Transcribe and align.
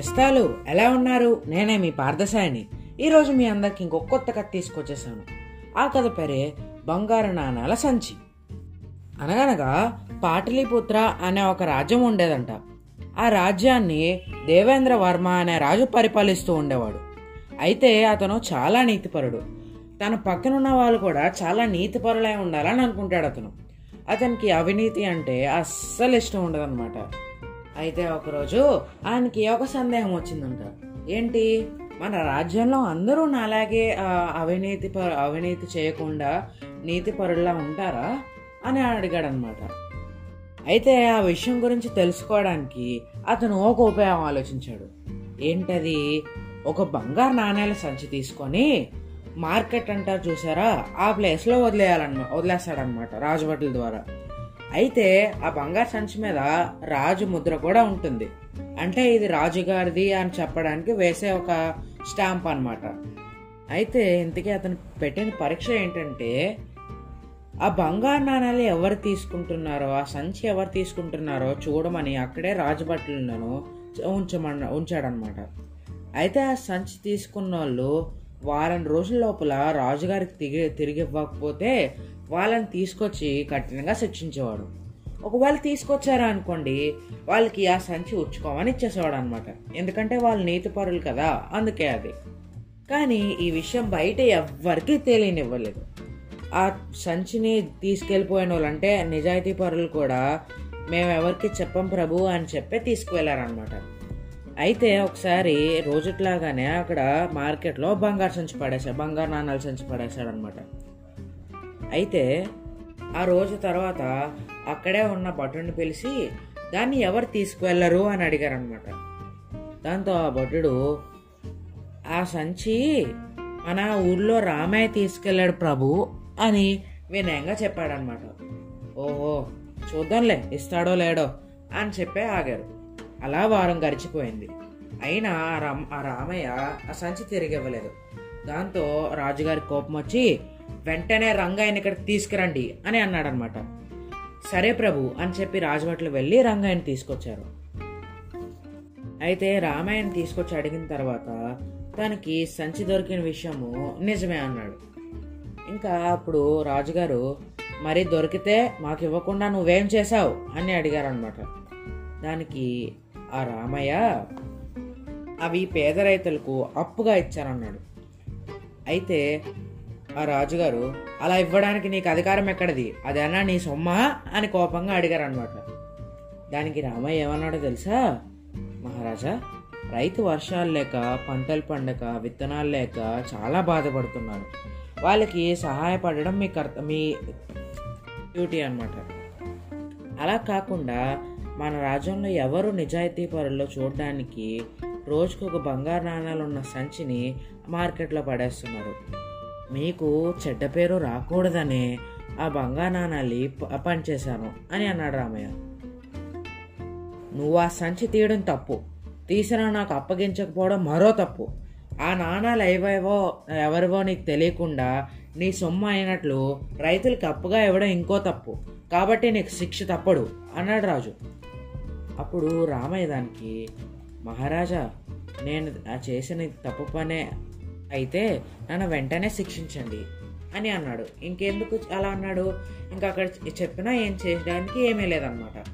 నేస్తాలు? 0.00 0.54
ఎలా 0.68 0.90
ఉన్నారు? 0.90 1.42
నేనే 1.46 1.76
మీ 1.76 1.90
పార్థసాయిని. 1.90 2.66
ఈరోజు 3.00 3.32
మీ 3.32 3.46
అందరికి 3.46 3.76
ఇంకొక 3.80 4.04
కొత్త 4.04 4.30
కథ 4.30 4.44
తీసుకొచ్చేసాను 4.52 5.22
ఆ 5.78 5.86
కథ 5.86 6.18
పేరే 6.18 6.52
బంగారు 6.84 7.26
నాణాల 7.26 7.74
సంచి. 7.74 8.16
అనగనగా 9.22 10.06
పాటలీపుత్ర 10.24 11.14
అనే 11.24 11.42
ఒక 11.42 11.62
రాజ్యం 11.62 12.02
ఉండేదంట. 12.02 12.46
ఆ 13.18 13.28
రాజ్యాన్ని 13.28 14.20
దేవేంద్ర 14.46 14.94
వర్మ 14.94 15.28
అనే 15.28 15.58
రాజు 15.58 15.84
పరిపాలిస్తూ 15.84 16.54
ఉండేవాడు. 16.54 16.98
అయితే 17.60 18.04
అతను 18.04 18.40
చాలా 18.52 18.82
నీతిపరుడు. 18.82 19.42
తన 20.06 20.14
పక్కనున్న 20.14 20.68
వాళ్ళు 20.68 20.98
కూడా 20.98 21.32
చాలా 21.42 21.64
నీతిపరులై 21.64 22.36
ఉండాలని 22.36 22.80
అనుకుంటాడు 22.80 23.26
అతను. 23.26 23.52
అతనికి 24.08 24.50
అవినీతి 24.50 25.04
అంటే 25.04 25.46
అస్సలు 25.46 26.16
ఇష్టం 26.16 26.44
ఉండదన్నమాట. 26.44 27.12
అయితే 27.76 28.10
ఒకరోజు 28.10 28.80
ఆయనకి 29.06 29.48
ఒక 29.48 29.64
సందేహం 29.64 30.14
వచ్చిందంట. 30.14 30.58
ఏంటి? 31.10 31.68
మన 32.00 32.16
రాజ్యంలో 32.16 32.78
అందరూ 32.78 33.26
నాలాగే 33.26 33.98
అవినీతి 34.34 34.88
ప- 34.88 34.98
అవినీతి 34.98 35.78
చేయకుండా 35.78 36.48
నీతి 36.84 37.12
పరుల్లా 37.12 37.52
ఉంటారా? 37.52 38.18
అని 38.66 38.80
అడిగాడు 38.80 39.26
అనమాట 39.26 39.68
అయితే 40.66 41.08
ఆ 41.08 41.20
విషయం 41.20 41.64
గురించి 41.64 41.88
తెలుసుకోవడానికి 41.88 43.02
అతను 43.28 43.60
ఒక 43.62 43.80
ఉపాయం 43.80 44.20
ఆలోచించాడు. 44.20 44.86
ఏంటది? 45.42 46.22
ఒక 46.66 46.82
బంగారు 46.82 47.32
నాణేల 47.32 47.72
సంచి 47.72 48.06
తీసుకొని 48.06 48.88
మార్కెట్ 49.36 49.90
అంటారు 49.90 50.30
చూసారా? 50.30 50.84
ఆ 50.98 51.12
ప్లేస్లో 51.12 51.62
వదిలేయాలన్నమాట 51.62 52.32
వదిలేస్తాడనమాట 52.32 53.14
రాజభటుల 53.14 53.72
ద్వారా. 53.72 54.04
అయితే 54.72 55.34
ఆ 55.44 55.50
బంగారు 55.50 55.88
సంచి 55.88 56.22
మీద 56.22 56.36
రాజు 56.84 57.24
ముద్ర 57.24 57.56
కూడా 57.56 57.84
ఉంటుంది. 57.84 58.28
అంటే 58.80 59.14
ఇది 59.14 59.26
రాజుగారిది 59.26 60.12
అని 60.12 60.30
చెప్పడానికి 60.40 60.92
వేసే 60.92 61.30
ఒక 61.30 61.74
స్టాంప్ 62.12 62.46
అన్నమాట. 62.46 62.84
అయితే 63.70 64.20
ఇంతకీ 64.20 64.50
అతను 64.50 64.76
పెట్టిన 65.02 65.30
పరీక్ష 65.40 65.70
ఏంటంటే 65.70 66.58
ఆ 67.62 67.68
బంగారు 67.68 68.24
నాణాలు 68.24 68.58
ఎవరు 68.58 68.94
తీసుకుంటున్నారో 68.94 69.90
ఆ 69.90 70.04
సంచి 70.04 70.48
ఎవరు 70.48 70.68
తీసుకుంటున్నారో 70.68 71.56
చూడమని 71.68 72.16
అక్కడే 72.16 72.52
రాజభట్లను 72.52 73.64
ఉంచమన్న 74.06 74.64
ఉంచాడనమాట 74.64 75.48
అయితే 76.16 76.40
ఆ 76.40 76.54
సంచి 76.54 77.02
తీసుకున్న 77.04 77.56
వాళ్ళు 77.56 78.12
వారం 78.44 78.86
రోజుల 78.86 79.18
లోపల 79.18 79.74
రాజుగారికి 79.76 80.32
తిరిగి 80.32 80.68
తిరిగి 80.68 81.00
ఇవ్వకపోతే 81.00 81.94
వాళ్ళని 82.30 82.64
తీసుకొచ్చి 82.64 83.48
కఠినంగా 83.52 83.94
శిక్షించేవాడు. 83.94 84.66
ఒకవేళ 85.24 85.56
తీసుకొచ్చారా 85.56 86.26
అనుకోండి 86.26 86.94
వాళ్ళకి 87.28 87.66
ఆ 87.66 87.78
సంచి 87.78 88.16
ఉచ్చుకోమని 88.16 88.70
ఇచ్చేసేవాడు 88.70 89.14
అనమాట 89.14 89.76
ఎందుకంటే 89.76 90.16
వాళ్ళు 90.16 90.44
నీతిపరులు 90.44 91.00
కదా 91.00 91.42
అందుకే 91.52 91.88
అది. 91.88 92.12
కానీ 92.90 93.36
ఈ 93.40 93.50
విషయం 93.50 93.90
బయట 93.90 94.20
ఎవ్వరికీ 94.20 94.98
తెలియనివ్వలేదు. 94.98 95.80
ఆ 96.54 96.78
సంచిని 96.96 97.62
తీసుకెళ్ళిపోయిన 97.62 98.52
వాళ్ళు 98.52 98.68
అంటే 98.68 99.02
నిజాయితీ 99.02 99.52
పరులు 99.52 99.88
కూడా 99.88 100.40
మేము 100.90 101.10
ఎవరికి 101.10 101.46
చెప్పం 101.46 101.86
ప్రభు 101.86 102.16
అని 102.16 102.56
చెప్పి 102.56 102.78
తీసుకువెళ్ళారనమాట 102.78 103.74
అయితే 104.58 105.00
ఒకసారి 105.00 105.80
రోజుట్లాగానే 105.80 106.66
అక్కడ 106.66 107.28
మార్కెట్లో 107.32 107.94
బంగారు 107.94 108.32
సంచి 108.32 108.58
పడేశాడు 108.58 108.96
బంగారు 108.96 109.30
నాణాలు 109.30 109.58
సంచి 109.58 109.88
పడేశాడు 109.92 110.28
అనమాట 110.28 110.54
అయితే 111.92 112.46
ఆ 113.16 113.24
రోజు 113.24 113.56
తర్వాత 113.56 114.02
అక్కడే 114.68 115.02
ఉన్న 115.02 115.30
భటుడిని 115.30 115.72
పిలిచి 115.72 116.28
దాన్ని 116.74 117.00
ఎవరు 117.00 117.24
తీసుకువెళ్ళరు? 117.24 118.02
అని 118.04 118.24
అడిగారనమాట 118.24 118.90
దాంతో 119.84 120.12
ఆ 120.12 120.28
భటుడు 120.28 120.98
ఆ 122.12 122.24
సంచి 122.24 123.06
మన 123.66 124.10
ఊర్లో 124.12 124.38
రామయ్య 124.38 124.88
తీసుకెళ్ళాడు 124.88 125.52
ప్రభు 125.52 126.08
అని 126.40 126.84
వినయంగా 127.10 127.52
చెప్పాడనమాట 127.52 128.18
ఓహో 128.98 129.46
చూద్దాంలే 129.94 130.50
ఇస్తాడో 130.52 130.94
లేడో 130.94 131.30
అని 131.78 131.90
చెప్పే 131.90 132.24
ఆగారు. 132.24 132.64
అలా 133.24 133.46
వారం 133.46 133.86
గడిచిపోయింది. 133.86 134.48
అయినా 135.02 135.30
ఆ 135.30 135.58
రామ్ 135.58 135.86
ఆ 135.92 136.02
రామయ్య 136.02 136.46
ఆ 136.88 136.92
సంచి 136.92 137.24
తిరిగి 137.30 137.54
ఇవ్వలేదు. 137.54 137.90
దాంతో 138.46 139.10
రాజుగారి 139.14 139.60
కోపం 139.60 139.96
వచ్చి 139.96 140.40
వెంటనే 140.84 141.32
రంగయ్యని 141.32 141.76
ఇక్కడికి 141.76 142.02
తీసుకురండి 142.02 142.74
అని 142.86 143.00
అన్నాడనమాట. 143.00 143.54
సరే 144.52 144.72
ప్రభు 144.72 145.10
అని 145.18 145.32
చెప్పి 145.40 145.58
రాజభట్లు 145.58 146.10
వెళ్ళి 146.10 146.42
రంగయ్యని 146.42 146.80
తీసుకొచ్చారు. 146.80 147.60
అయితే 149.22 149.58
రామాయణ్ 149.58 150.12
తీసుకొచ్చి 150.12 150.56
అడిగిన 150.56 150.86
తర్వాత 150.86 151.56
తనకి 151.98 152.46
సంచి 152.46 152.84
దొరికిన 152.84 153.20
విషయము 153.20 153.98
నిజమే 154.00 154.38
అన్నాడు. 154.38 154.90
ఇంకా 155.70 155.92
అప్పుడు 155.92 156.62
రాజుగారు 156.62 157.36
మరి 157.82 158.04
దొరికితే 158.04 158.72
మాకు 158.80 159.04
ఇవ్వకుండా 159.04 159.48
నువ్వేం 159.48 159.86
చేశావు? 159.86 160.58
అని 160.58 160.72
అడిగారనమాట. 160.72 161.34
దానికి 162.22 162.92
ఆ 163.34 163.44
రామయ్య 163.44 164.24
అవి 165.42 165.64
పేద 165.64 166.00
రైతులకు 166.00 166.68
అప్పుగా 166.76 167.14
ఇచ్చారన్నాడు 167.16 167.78
అయితే 168.86 169.42
ఆ 170.18 170.24
రాజుగారు 170.24 170.94
అలా 171.22 171.36
ఇవ్వడానికి 171.36 171.88
నీకు 171.88 172.08
అధికారం 172.08 172.50
ఎక్కడిది? 172.50 172.94
అదేనా 173.06 173.42
నీ 173.42 173.58
సొమ్మా? 173.58 174.14
అని 174.34 174.46
కోపంగా 174.46 174.94
అడిగారు 174.94 175.22
అనమాట 175.22 175.48
దానికి 176.52 176.80
రామయ్య 176.80 177.22
ఏమన్నాడో 177.22 177.58
తెలుసా? 177.58 178.18
మహారాజా 178.56 179.40
రైతు 179.92 180.22
వర్షాలు 180.22 180.72
లేక 180.72 181.18
పంటలు 181.28 181.60
పండక 181.60 182.04
విత్తనాలు 182.04 182.68
లేక 182.68 183.24
చాలా 183.34 183.60
బాధపడుతున్నారు. 183.60 184.44
వాళ్ళకి 185.04 185.56
సహాయపడడం 185.56 186.38
మీ 186.38 186.48
కర్త 186.48 186.78
మీ 186.78 187.14
డ్యూటీ 188.32 188.60
అన్నమాట. 188.60 189.12
అలా 190.22 190.36
కాకుండా 190.36 191.18
మన 191.56 191.80
రాజ్యంలో 191.82 192.28
ఎవరు 192.28 192.70
నిజాయితీ 192.70 193.26
పరుల్లో 193.26 193.66
చూడడానికి 193.78 194.62
రోజుకు 195.08 195.46
ఒక 195.46 195.62
బంగారు 195.62 196.04
నాణాలు 196.04 196.44
ఉన్న 196.44 196.60
సంచిని 196.60 197.34
మార్కెట్లో 197.68 198.22
పడేస్తున్నారు. 198.22 199.29
మీకు 199.72 200.34
చెడ్డ 200.46 200.76
పేరు 200.76 200.96
రాకూడదనే 200.96 201.98
ఆ 202.40 202.48
బంగారు 202.48 203.48
ప- 203.48 203.74
పనిచేశాను 203.86 204.52
అని 204.72 204.86
అన్నాడు 204.86 205.16
రామయ్య. 205.16 205.46
నువ్వు 207.38 207.56
ఆ 207.56 207.68
సంచి 207.68 208.06
తీయడం 208.06 208.40
తప్పు. 208.40 208.80
తీసినా 209.28 209.70
నాకు 209.70 209.94
అప్పగించకపోవడం 209.94 210.84
మరో 210.84 211.10
తప్పు. 211.10 211.48
ఆ 212.02 212.14
నాణాలు 212.14 212.62
ఏవేవో 212.62 213.36
ఎవరివో 213.60 214.02
నీకు 214.02 214.22
తెలియకుండా 214.22 215.08
నీ 215.36 215.52
సొమ్ము 215.52 215.88
అయినట్లు 215.88 216.60
రైతులకి 216.80 217.26
అప్పుగా 217.26 217.64
ఇవ్వడం 217.64 217.86
ఇంకో 217.86 218.18
తప్పు. 218.18 218.58
కాబట్టి 218.92 219.30
నీకు 219.30 219.48
శిక్ష 219.48 219.82
తప్పడు 219.82 220.28
అన్నాడు 220.56 220.86
రాజు. 220.86 221.12
అప్పుడు 222.18 222.64
రామయ్య 222.64 223.06
దానికి 223.06 223.68
మహారాజా 224.24 224.90
నేను 225.42 225.72
ఆ 225.92 225.98
చేసిన 226.10 226.46
తప్పు 226.46 226.92
పనే 226.92 227.30
అయితే 227.90 228.42
నన్ను 228.70 228.88
వెంటనే 228.88 229.28
శిక్షించండి 229.28 230.04
అని 230.56 230.70
అన్నాడు. 230.70 231.06
ఇంకెందుకు 231.22 231.78
అలా 231.94 232.08
అన్నాడు? 232.08 232.52
ఇంకా 232.92 233.08
అక్కడ 233.08 233.28
చెప్పినా 233.62 233.92
ఏం 233.92 234.18
చేయడానికి 234.26 234.88
ఏమీ 234.88 235.06
లేదనమాట 235.06 235.64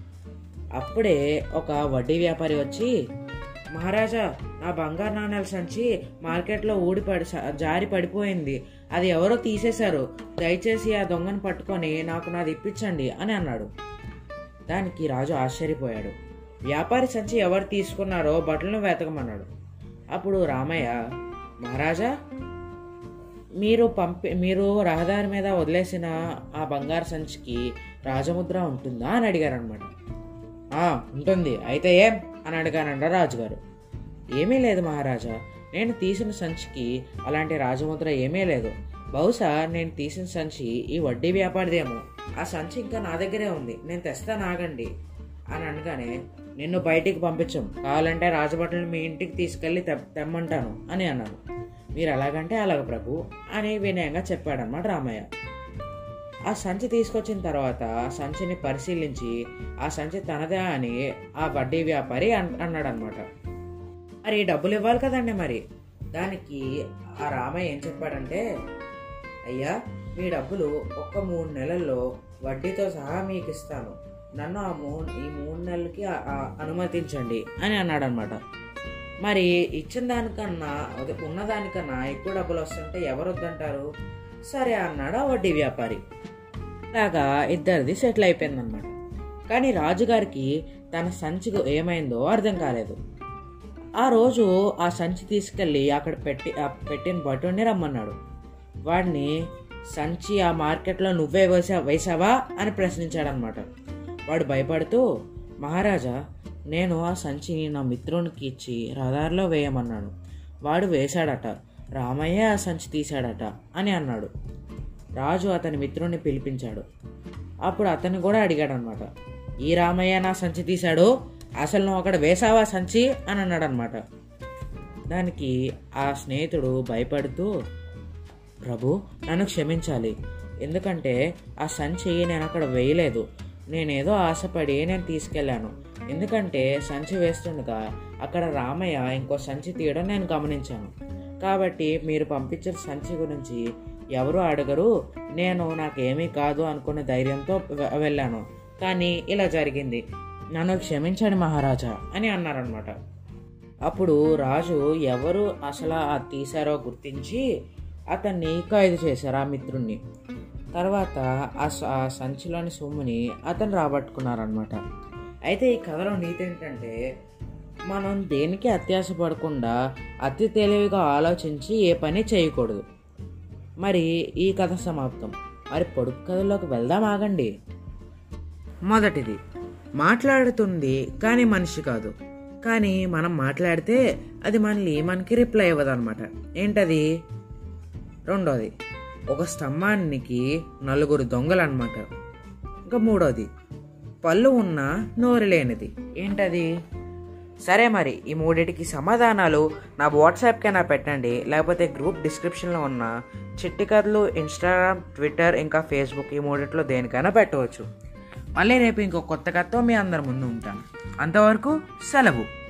అప్పుడే 0.74 1.46
ఒక 1.54 1.70
వడ్డీ 1.70 2.18
వ్యాపారి 2.18 2.54
వచ్చి 2.54 3.08
మహారాజా 3.74 4.34
నా 4.44 4.70
బంగారు 4.70 5.14
నాణ్యాల 5.14 5.42
సంచి 5.42 6.02
మార్కెట్లో 6.22 6.74
ఊడి 6.74 7.00
పడి 7.00 7.24
జారి 7.56 7.86
పడిపోయింది. 7.86 8.64
అది 8.92 9.08
ఎవరో 9.08 9.36
తీసేశారు. 9.36 10.08
దయచేసి 10.40 10.96
ఆ 10.96 11.02
దొంగను 11.02 11.40
పట్టుకొని 11.40 12.02
నాకు 12.02 12.30
నాది 12.30 12.50
ఇప్పించండి 12.50 13.10
అని 13.10 13.32
అన్నాడు. 13.32 13.68
దానికి 14.68 15.06
రాజు 15.06 15.32
ఆశ్చర్యపోయాడు. 15.32 16.08
వ్యాపారి 16.66 17.06
సంచి 17.06 17.38
ఎవరు 17.38 17.64
తీసుకున్నారో 17.64 18.40
బట్టలను 18.40 18.80
వెతకమన్నాడు. 18.80 19.44
అప్పుడు 20.12 20.44
రామయ్య 20.44 21.04
మహారాజా 21.60 22.18
మీరు 23.54 23.86
పంపి 23.86 24.34
మీరు 24.34 24.82
రహదారి 24.82 25.26
మీద 25.26 25.46
వదిలేసిన 25.46 26.36
ఆ 26.56 26.64
బంగారు 26.64 27.04
సంచికి 27.04 27.72
రాజముద్ర 28.04 28.58
ఉంటుందా 28.58 29.08
అని 29.08 29.26
అడిగారు 29.26 29.54
అనమాట 29.54 29.80
ఉంటుంది. 31.14 31.56
అయితే 31.66 31.96
ఏం? 31.96 32.20
అని 32.46 32.56
అడిగానంట 32.56 33.04
రాజుగారు. 33.04 33.56
ఏమీ 34.34 34.58
లేదు 34.58 34.80
మహారాజా. 34.80 35.40
నేను 35.74 35.92
తీసిన 35.92 36.30
సంచికి 36.30 37.04
అలాంటి 37.26 37.56
రాజముద్ర 37.56 38.08
ఏమీ 38.08 38.44
లేదు. 38.44 38.72
బహుశా 39.10 39.66
నేను 39.66 39.90
తీసిన 39.90 40.24
సంచి 40.24 40.66
ఈ 40.66 40.98
వడ్డీ 40.98 41.32
వ్యాపారిదేమో. 41.32 42.00
ఆ 42.40 42.44
సంచి 42.44 42.80
ఇంకా 42.80 43.00
నా 43.00 43.16
దగ్గరే 43.16 43.48
ఉంది. 43.48 43.78
నేను 43.84 44.00
తెస్తాను 44.00 44.46
ఆగండి 44.46 44.86
అని 45.54 45.64
అనగానే 45.64 46.20
నిన్ను 46.56 46.78
బయటికి 46.80 47.20
పంపించం 47.20 47.64
కావాలంటే 47.84 48.30
రాజభటులను 48.30 48.86
మీ 48.86 48.98
ఇంటికి 48.98 49.36
తీసుకెళ్ళి 49.36 49.80
తె- 49.80 50.14
తెమ్మంటాను 50.16 50.92
అని 50.92 51.06
అన్నాను 51.06 51.36
మీరు 51.94 52.10
ఎలాగంటే 52.10 52.56
అలాగ 52.56 52.82
ప్రభు 52.82 53.24
అని 53.52 53.78
వినయంగా 53.78 54.20
చెప్పాడన్నమాట 54.20 54.86
రామయ్య. 54.86 55.20
ఆ 56.46 56.52
సంచి 56.54 56.88
తీసుకొచ్చిన 56.88 57.40
తర్వాత 57.40 57.82
సంచిని 58.18 58.54
పరిశీలించి 58.54 59.46
ఆ 59.80 59.88
సంచి 59.88 60.20
తనదే 60.20 60.56
అని 60.56 60.92
ఆ 61.36 61.46
వడ్డీ 61.46 61.82
వ్యాపారి 61.82 62.32
అన్- 62.32 62.62
అన్నాడనమాట 62.62 63.18
మరి 64.24 64.44
డబ్బులు 64.44 64.74
ఇవ్వాలి 64.74 64.98
కదండి 64.98 65.32
మరి. 65.32 65.58
దానికి 66.10 66.60
ఆ 67.20 67.28
రామయ్య 67.28 67.72
ఏం 67.72 67.82
చెప్పాడంటే 67.86 68.40
అయ్యా 69.46 69.72
మీ 70.18 70.30
డబ్బులు 70.30 70.66
ఒక్క 70.98 71.18
మూడు 71.24 71.48
నెలల్లో 71.48 72.00
వడ్డీతో 72.42 72.90
సహా 72.90 73.22
మీకు 73.22 73.50
ఇస్తాను 73.50 73.92
నన్ను 74.36 74.60
ఆ 74.60 74.72
మూడు 74.72 75.06
ఈ 75.10 75.30
మూడు 75.30 75.70
నెలలకి 75.70 76.04
అనుమతించండి 76.62 77.44
అని 77.62 77.76
అన్నాడు 77.76 78.04
అనమాట 78.04 78.28
మరి 79.22 79.42
ఇచ్చిన 79.50 80.08
దానికన్నా 80.08 80.86
అదే 81.00 81.26
ఉన్నదానికన్నా 81.26 82.06
ఎక్కువ 82.06 82.32
డబ్బులు 82.36 82.60
వస్తుంటే 82.60 83.06
ఎవరు 83.06 83.28
వద్దంటారు 83.28 83.92
సరే 84.52 84.74
అన్నాడు 84.74 85.16
ఆ 85.16 85.24
వడ్డీ 85.24 85.52
వ్యాపారి. 85.52 85.96
లాగా 86.92 87.44
ఇద్దరిది 87.44 87.94
సెటిల్ 87.94 88.24
అయిపోయిందనమాట. 88.24 88.82
కానీ 89.50 89.70
రాజుగారికి 89.70 90.64
తన 90.98 91.08
సంచి 91.08 91.70
ఏమైందో 91.70 92.24
అర్థం 92.24 92.58
కాలేదు. 92.58 92.96
ఆ 93.96 94.08
రోజు 94.08 94.72
ఆ 94.80 94.88
సంచి 94.88 95.24
తీసుకెళ్ళి 95.24 95.90
అక్కడ 95.90 96.26
పెట్టి 96.26 96.52
పెట్టిన 96.90 97.18
భటుడిని 97.18 97.64
రమ్మన్నాడు. 97.64 98.14
వాడిని 98.88 99.46
సంచి 99.96 100.40
ఆ 100.40 100.52
మార్కెట్లో 100.52 101.12
నువ్వే 101.12 101.46
వేసా 101.46 101.78
వేసావా? 101.78 102.42
అని 102.60 102.70
ప్రశ్నించాడనమాట. 102.70 103.54
వాడు 104.28 104.44
భయపడుతూ 104.44 105.20
మహారాజా 105.58 106.24
నేను 106.66 107.04
ఆ 107.04 107.14
సంచిని 107.14 107.68
నా 107.68 107.82
మిత్రునికి 107.82 108.46
ఇచ్చి 108.46 108.94
రహదారిలో 108.98 109.46
వేయమన్నాను. 109.46 110.10
వాడు 110.62 110.86
వేశాడట. 110.86 111.46
రామయ్య 111.90 112.42
ఆ 112.42 112.56
సంచి 112.56 112.90
తీశాడట 112.90 113.52
అని 113.76 113.90
అన్నాడు. 113.90 114.28
రాజు 115.14 115.48
అతని 115.48 115.76
మిత్రుడిని 115.76 116.18
పిలిపించాడు. 116.18 116.82
అప్పుడు 117.62 117.88
అతను 117.88 118.20
కూడా 118.20 118.42
అడిగాడనమాట 118.42 119.08
ఈ 119.60 119.74
రామయ్య 119.74 120.18
నా 120.18 120.32
సంచి 120.32 120.62
తీశాడు? 120.62 121.18
అసలు 121.60 121.82
నువ్వు 121.82 121.98
అక్కడ 121.98 122.16
వేసావా 122.16 122.64
సంచి? 122.64 123.08
అని 123.08 123.40
అన్నాడు 123.40 123.64
అనమాట 123.64 123.90
దానికి 125.08 125.72
ఆ 125.96 126.12
స్నేహితుడు 126.12 126.84
భయపడుతూ 126.88 127.62
ప్రభు 128.66 129.02
నన్ను 129.30 129.44
క్షమించాలి. 129.44 130.16
ఎందుకంటే 130.62 131.34
ఆ 131.60 131.66
సంచి 131.66 132.24
నేను 132.26 132.44
అక్కడ 132.44 132.64
వేయలేదు. 132.64 133.28
నేనేదో 133.68 134.12
ఆశపడి 134.12 134.86
నేను 134.86 135.02
తీసుకెళ్ళాను. 135.02 135.70
ఎందుకంటే 136.10 136.80
సంచి 136.80 137.16
వేస్తుండగా 137.16 138.00
అక్కడ 138.22 138.54
రామయ్య 138.54 139.14
ఇంకో 139.14 139.38
సంచి 139.38 139.72
తీయడం 139.72 140.04
నేను 140.04 140.26
గమనించాను. 140.32 140.88
కాబట్టి 141.40 142.00
మీరు 142.04 142.24
పంపించిన 142.24 142.74
సంచి 142.74 143.16
గురించి 143.16 143.72
ఎవరు 144.10 144.38
అడగరు 144.38 145.04
నేను 145.34 145.74
నాకేమీ 145.74 146.28
కాదు 146.28 146.62
అనుకున్న 146.62 147.00
ధైర్యంతో 147.00 147.60
వెళ్ళాను. 147.96 148.46
కానీ 148.80 149.24
ఇలా 149.28 149.46
జరిగింది. 149.46 150.04
నన్ను 150.52 150.78
క్షమించండి 150.78 151.36
మహారాజా 151.36 151.96
అని 152.14 152.28
అన్నారనమాట 152.28 152.84
అప్పుడు 153.82 154.34
రాజు 154.34 154.94
ఎవరు 154.94 155.56
అసలు 155.68 156.30
తీశారో 156.30 156.72
గుర్తించి 156.72 157.62
అతన్ని 158.10 158.60
ఖైదు 158.70 159.06
చేశారు 159.06 159.36
ఆ 159.36 159.44
మిత్రుణ్ణి. 159.44 160.00
తర్వాత 160.76 161.18
ఆ 161.58 161.68
స- 161.68 161.84
ఆ 161.84 162.08
సంచిలోని 162.08 162.70
సొమ్ముని 162.70 163.30
అతను 163.46 163.72
రాబట్టుకున్నారనమాట 163.72 164.74
అయితే 165.44 165.74
ఈ 165.74 165.76
కథలో 165.76 166.16
నీతి 166.16 166.44
ఏంటంటే 166.44 167.20
మనం 167.86 168.24
దేనికి 168.28 168.68
అత్యాశ 168.68 169.12
పడకుండా 169.12 169.94
అతి 170.22 170.48
తెలివిగా 170.48 170.98
ఆలోచించి 170.98 171.76
ఏ 171.76 171.94
పని 171.94 172.24
చేయకూడదు. 172.34 172.84
మరి 173.78 174.00
ఈ 174.36 174.52
కథ 174.52 174.74
సమాప్తం. 174.74 175.32
మరి 175.72 175.84
పొడుపు 175.84 176.26
కథలోకి 176.26 176.66
వెళ్దాం 176.66 177.04
ఆగండి. 177.04 177.58
మొదటిది 178.82 179.36
మాట్లాడుతుంది 179.94 181.08
కానీ 181.22 181.44
మనిషి 181.44 181.82
కాదు. 181.82 182.14
కానీ 182.64 183.06
మనం 183.06 183.36
మాట్లాడితే 183.36 184.18
అది 184.44 184.58
మనల్ని 184.58 185.02
మనకి 185.02 185.34
రిప్లై 185.34 185.68
ఇవ్వదు 185.68 185.90
అనమాట 185.90 186.16
ఏంటది? 186.56 187.22
రెండోది 188.26 188.72
ఒక 189.30 189.42
స్తంభానికి 189.42 190.62
నలుగురు 190.82 191.22
దొంగలు 191.22 191.62
అనమాట 191.62 192.06
ఇంకా 192.82 192.98
మూడోది 192.98 193.46
పళ్ళు 194.24 194.48
ఉన్న 194.48 195.08
నోరు 195.18 195.44
లేనిది. 195.44 195.96
ఏంటది? 196.16 196.80
సరే 197.66 197.88
మరి 197.88 198.22
ఈ 198.28 198.34
మూడిటికి 198.34 198.84
సమాధానాలు 198.84 199.70
నా 199.98 200.08
వాట్సాప్కైనా 200.08 200.82
పెట్టండి 200.82 201.44
లేకపోతే 201.48 201.94
గ్రూప్ 201.98 202.22
డిస్క్రిప్షన్లో 202.22 202.80
ఉన్న 202.80 203.20
చిట్టి 203.64 203.84
కథలు 203.84 204.28
ఇన్స్టాగ్రామ్ 204.28 205.00
ట్విట్టర్ 205.16 205.56
ఇంకా 205.56 205.80
ఫేస్బుక్ 205.80 206.34
ఈ 206.34 206.38
మూడిట్లో 206.38 206.82
దేనికైనా 206.82 207.30
పెట్టవచ్చు. 207.30 207.86
మళ్ళీ 208.48 208.78
రేపు 208.78 209.00
ఇంకో 209.00 209.20
కొత్త 209.20 209.50
కథతో 209.50 209.80
మీ 209.80 209.94
అందరి 209.94 210.22
ముందు 210.22 210.44
ఉంటాను. 210.44 210.78
అంతవరకు 211.20 211.80
సెలవు. 212.12 212.65